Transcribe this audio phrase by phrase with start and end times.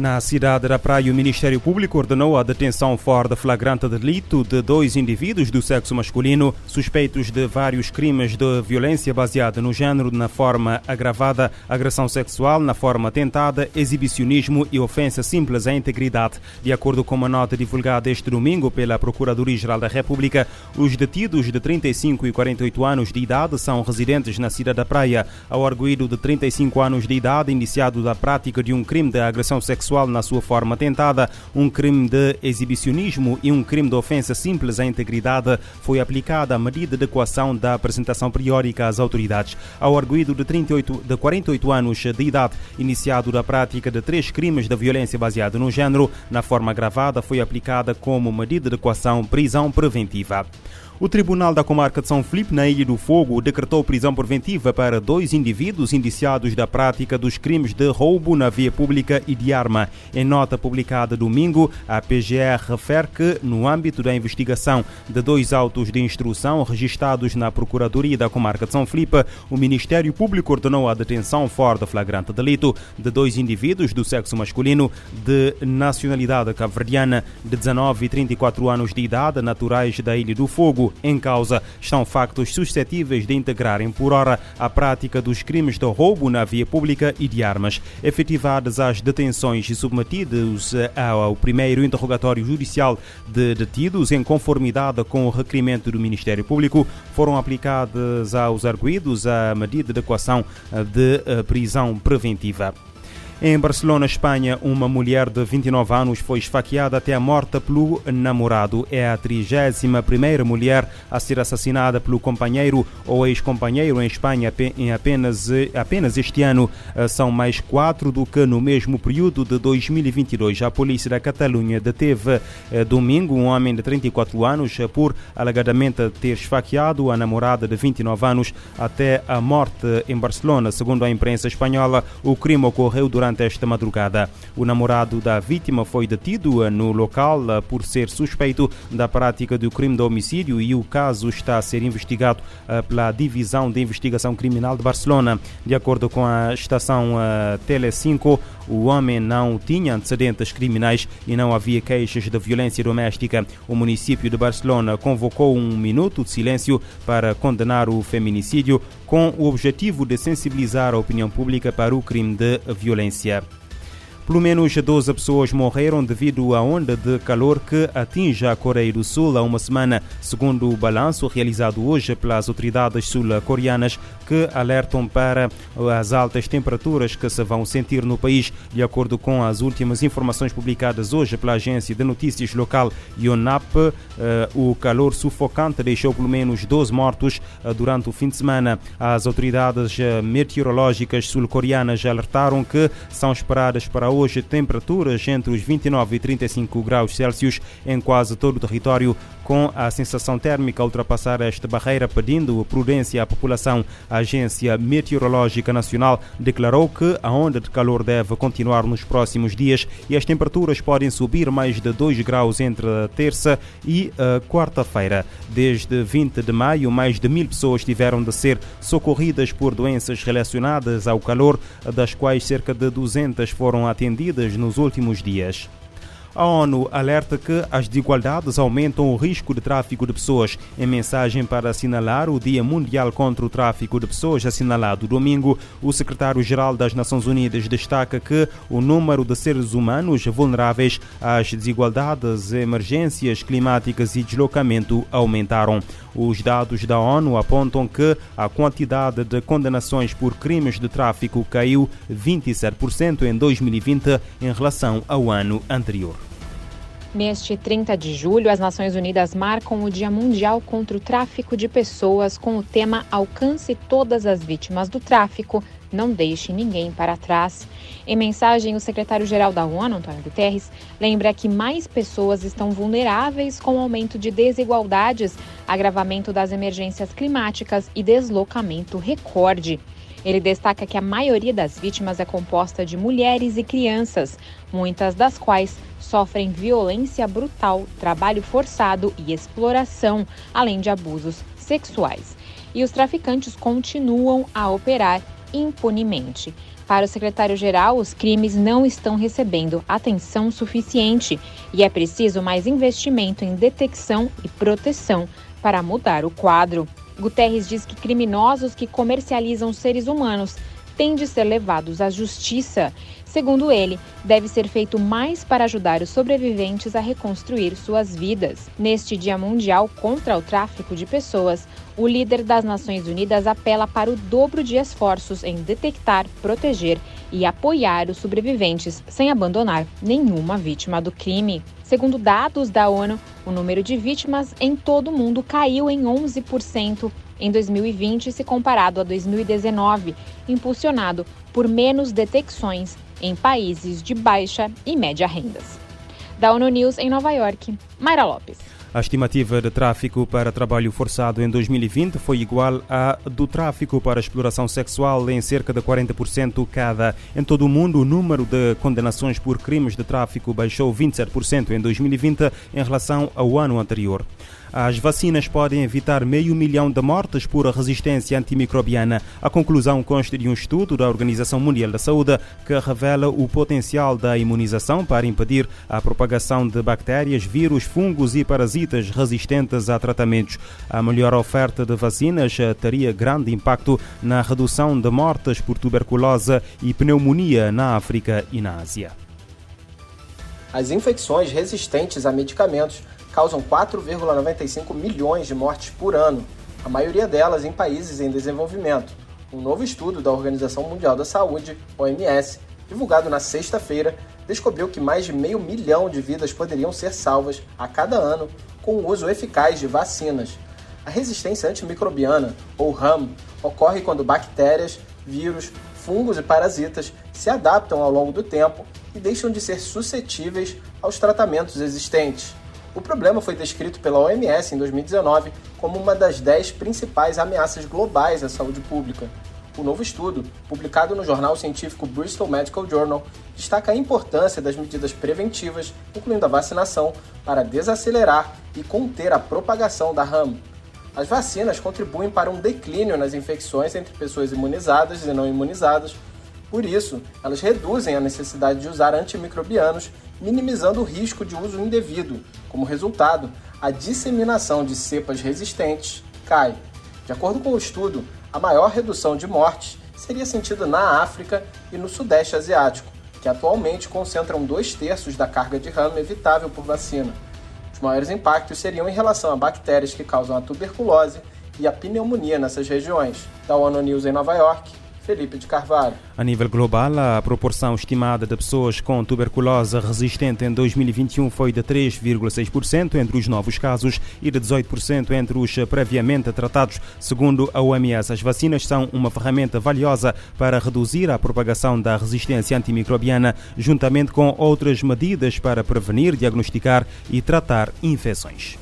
[0.00, 4.62] Na cidade da Praia, o Ministério Público ordenou a detenção fora de flagrante delito de
[4.62, 10.26] dois indivíduos do sexo masculino suspeitos de vários crimes de violência baseada no género na
[10.26, 16.40] forma agravada, agressão sexual na forma tentada, exibicionismo e ofensa simples à integridade.
[16.62, 20.48] De acordo com uma nota divulgada este domingo pela Procuradoria-Geral da República,
[20.78, 25.26] os detidos de 35 e 48 anos de idade são residentes na cidade da Praia.
[25.50, 29.60] Ao arguído de 35 anos de idade, iniciado da prática de um crime de agressão
[29.60, 34.36] sexual, sexual na sua forma tentada, um crime de exibicionismo e um crime de ofensa
[34.36, 39.56] simples à integridade, foi aplicada a medida de equação da apresentação periódica às autoridades.
[39.80, 44.68] Ao arguído de, 38, de 48 anos de idade, iniciado da prática de três crimes
[44.68, 49.72] de violência baseada no género, na forma agravada, foi aplicada como medida de equação prisão
[49.72, 50.46] preventiva.
[51.02, 55.00] O Tribunal da Comarca de São Filipe, na Ilha do Fogo, decretou prisão preventiva para
[55.00, 59.88] dois indivíduos indiciados da prática dos crimes de roubo na via pública e de arma.
[60.14, 65.90] Em nota publicada domingo, a PGR refere que, no âmbito da investigação de dois autos
[65.90, 70.92] de instrução registrados na Procuradoria da Comarca de São Filipe, o Ministério Público ordenou a
[70.92, 74.92] detenção fora de flagrante delito de dois indivíduos do sexo masculino
[75.24, 80.89] de nacionalidade cabo-verdiana de 19 e 34 anos de idade, naturais da Ilha do Fogo
[81.02, 86.30] em causa estão factos suscetíveis de integrarem por hora a prática dos crimes de roubo
[86.30, 87.80] na via pública e de armas.
[88.02, 95.30] Efetivadas as detenções e submetidos ao primeiro interrogatório judicial de detidos em conformidade com o
[95.30, 100.44] requerimento do Ministério Público, foram aplicadas aos arguídos a medida de equação
[100.92, 102.74] de eh, prisão preventiva.
[103.42, 108.86] Em Barcelona, Espanha, uma mulher de 29 anos foi esfaqueada até a morte pelo namorado.
[108.92, 115.48] É a 31ª mulher a ser assassinada pelo companheiro ou ex-companheiro em Espanha em apenas,
[115.74, 116.68] apenas este ano.
[116.94, 120.60] Eh, são mais quatro do que no mesmo período de 2022.
[120.60, 126.34] A polícia da Catalunha deteve eh, domingo um homem de 34 anos por alegadamente ter
[126.34, 130.70] esfaqueado a namorada de 29 anos até a morte em Barcelona.
[130.70, 134.28] Segundo a imprensa espanhola, o crime ocorreu durante durante esta madrugada.
[134.56, 139.96] O namorado da vítima foi detido no local por ser suspeito da prática do crime
[139.96, 144.76] de homicídio e o caso está a ser investigado eh, pela Divisão de Investigação Criminal
[144.76, 145.38] de Barcelona.
[145.64, 151.36] De acordo com a estação eh, Tele 5, o homem não tinha antecedentes criminais e
[151.36, 153.46] não havia queixas de violência doméstica.
[153.66, 159.48] O município de Barcelona convocou um minuto de silêncio para condenar o feminicídio com o
[159.48, 163.19] objetivo de sensibilizar a opinião pública para o crime de violência.
[163.20, 163.59] Komisja
[164.30, 169.02] Pelo menos 12 pessoas morreram devido à onda de calor que atinge a Coreia do
[169.02, 173.98] Sul há uma semana, segundo o balanço realizado hoje pelas autoridades sul-coreanas,
[174.28, 175.50] que alertam para
[175.98, 178.52] as altas temperaturas que se vão sentir no país.
[178.72, 184.48] De acordo com as últimas informações publicadas hoje pela agência de notícias local Yonhap, eh,
[184.54, 188.78] o calor sufocante deixou pelo menos 12 mortos eh, durante o fim de semana.
[189.00, 195.62] As autoridades eh, meteorológicas sul-coreanas alertaram que são esperadas para hoje hoje temperaturas entre os
[195.62, 200.84] 29 e 35 graus Celsius em quase todo o território, com a sensação térmica a
[200.84, 203.84] ultrapassar esta barreira, pedindo prudência à população.
[204.08, 209.88] A Agência Meteorológica Nacional declarou que a onda de calor deve continuar nos próximos dias
[210.08, 215.24] e as temperaturas podem subir mais de 2 graus entre a terça e a quarta-feira.
[215.48, 221.08] Desde 20 de maio, mais de mil pessoas tiveram de ser socorridas por doenças relacionadas
[221.08, 221.58] ao calor,
[221.92, 223.88] das quais cerca de 200 foram
[224.56, 225.68] nos últimos dias.
[226.34, 230.56] A ONU alerta que as desigualdades aumentam o risco de tráfico de pessoas.
[230.78, 235.92] Em mensagem para assinalar o Dia Mundial contra o Tráfico de Pessoas, assinalado domingo, o
[235.92, 243.42] secretário-geral das Nações Unidas destaca que o número de seres humanos vulneráveis às desigualdades, emergências
[243.42, 245.80] climáticas e deslocamento aumentaram.
[246.14, 251.88] Os dados da ONU apontam que a quantidade de condenações por crimes de tráfico caiu
[252.10, 256.29] 27% em 2020 em relação ao ano anterior.
[257.12, 261.66] Neste 30 de julho, as Nações Unidas marcam o Dia Mundial contra o Tráfico de
[261.66, 265.60] Pessoas com o tema Alcance todas as vítimas do tráfico,
[265.92, 267.66] não deixe ninguém para trás.
[268.06, 270.70] Em mensagem, o secretário-geral da ONU, Antônio Guterres,
[271.00, 275.36] lembra que mais pessoas estão vulneráveis com o aumento de desigualdades,
[275.66, 279.80] agravamento das emergências climáticas e deslocamento recorde.
[280.24, 284.38] Ele destaca que a maioria das vítimas é composta de mulheres e crianças,
[284.72, 292.36] muitas das quais sofrem violência brutal, trabalho forçado e exploração, além de abusos sexuais.
[292.74, 295.22] E os traficantes continuam a operar
[295.52, 296.54] impunemente.
[296.86, 301.38] Para o secretário-geral, os crimes não estão recebendo atenção suficiente
[301.72, 305.28] e é preciso mais investimento em detecção e proteção
[305.62, 306.88] para mudar o quadro.
[307.20, 310.56] Guterres diz que criminosos que comercializam seres humanos
[310.96, 312.92] têm de ser levados à justiça.
[313.30, 318.68] Segundo ele, deve ser feito mais para ajudar os sobreviventes a reconstruir suas vidas.
[318.76, 324.10] Neste Dia Mundial contra o Tráfico de Pessoas, o líder das Nações Unidas apela para
[324.10, 326.98] o dobro de esforços em detectar, proteger
[327.30, 331.62] e apoiar os sobreviventes sem abandonar nenhuma vítima do crime.
[331.84, 333.16] Segundo dados da ONU,
[333.46, 339.00] o número de vítimas em todo o mundo caiu em 11% em 2020 se comparado
[339.00, 340.16] a 2019,
[340.48, 345.78] impulsionado por menos detecções em países de baixa e média rendas.
[346.38, 348.58] Da ONU News em Nova York, Mayra Lopes.
[348.92, 354.18] A estimativa de tráfico para trabalho forçado em 2020 foi igual à do tráfico para
[354.18, 357.14] exploração sexual em cerca de 40% cada.
[357.36, 361.80] Em todo o mundo, o número de condenações por crimes de tráfico baixou 27% em
[361.80, 364.26] 2020 em relação ao ano anterior.
[364.72, 369.20] As vacinas podem evitar meio milhão de mortes por resistência antimicrobiana.
[369.42, 374.16] A conclusão consta de um estudo da Organização Mundial da Saúde que revela o potencial
[374.16, 380.56] da imunização para impedir a propagação de bactérias, vírus, fungos e parasitas resistentes a tratamentos.
[380.88, 386.94] A melhor oferta de vacinas teria grande impacto na redução de mortes por tuberculose e
[386.94, 389.10] pneumonia na África e na Ásia.
[390.72, 393.02] As infecções resistentes a medicamentos
[393.32, 396.44] causam 4,95 milhões de mortes por ano,
[396.84, 399.12] a maioria delas em países em desenvolvimento.
[399.52, 404.16] Um novo estudo da Organização Mundial da Saúde, OMS, divulgado na sexta-feira,
[404.46, 408.48] descobriu que mais de meio milhão de vidas poderiam ser salvas a cada ano
[408.82, 410.58] com o uso eficaz de vacinas.
[411.04, 413.30] A resistência antimicrobiana, ou RAM,
[413.62, 418.84] ocorre quando bactérias, vírus, fungos e parasitas se adaptam ao longo do tempo
[419.14, 422.54] e deixam de ser suscetíveis aos tratamentos existentes.
[422.94, 428.42] O problema foi descrito pela OMS em 2019 como uma das 10 principais ameaças globais
[428.42, 429.28] à saúde pública.
[429.78, 433.22] O novo estudo, publicado no jornal científico Bristol Medical Journal,
[433.56, 437.12] destaca a importância das medidas preventivas, incluindo a vacinação,
[437.44, 440.56] para desacelerar e conter a propagação da RAM.
[441.14, 446.14] As vacinas contribuem para um declínio nas infecções entre pessoas imunizadas e não imunizadas.
[446.70, 452.44] Por isso, elas reduzem a necessidade de usar antimicrobianos minimizando o risco de uso indevido.
[452.68, 453.50] Como resultado,
[453.82, 456.74] a disseminação de cepas resistentes cai.
[457.26, 461.98] De acordo com o estudo, a maior redução de mortes seria sentida na África e
[461.98, 463.10] no Sudeste Asiático,
[463.42, 467.32] que atualmente concentram dois terços da carga de ramo evitável por vacina.
[467.92, 471.40] Os maiores impactos seriam em relação a bactérias que causam a tuberculose
[471.78, 473.48] e a pneumonia nessas regiões.
[473.66, 474.90] Da ONU News em Nova York,
[475.30, 476.14] Felipe de Carvalho.
[476.36, 481.84] A nível global, a proporção estimada de pessoas com tuberculose resistente em 2021 foi de
[481.84, 487.00] 3,6% entre os novos casos e de 18% entre os previamente tratados.
[487.20, 492.76] Segundo a OMS, as vacinas são uma ferramenta valiosa para reduzir a propagação da resistência
[492.76, 498.76] antimicrobiana, juntamente com outras medidas para prevenir, diagnosticar e tratar infecções.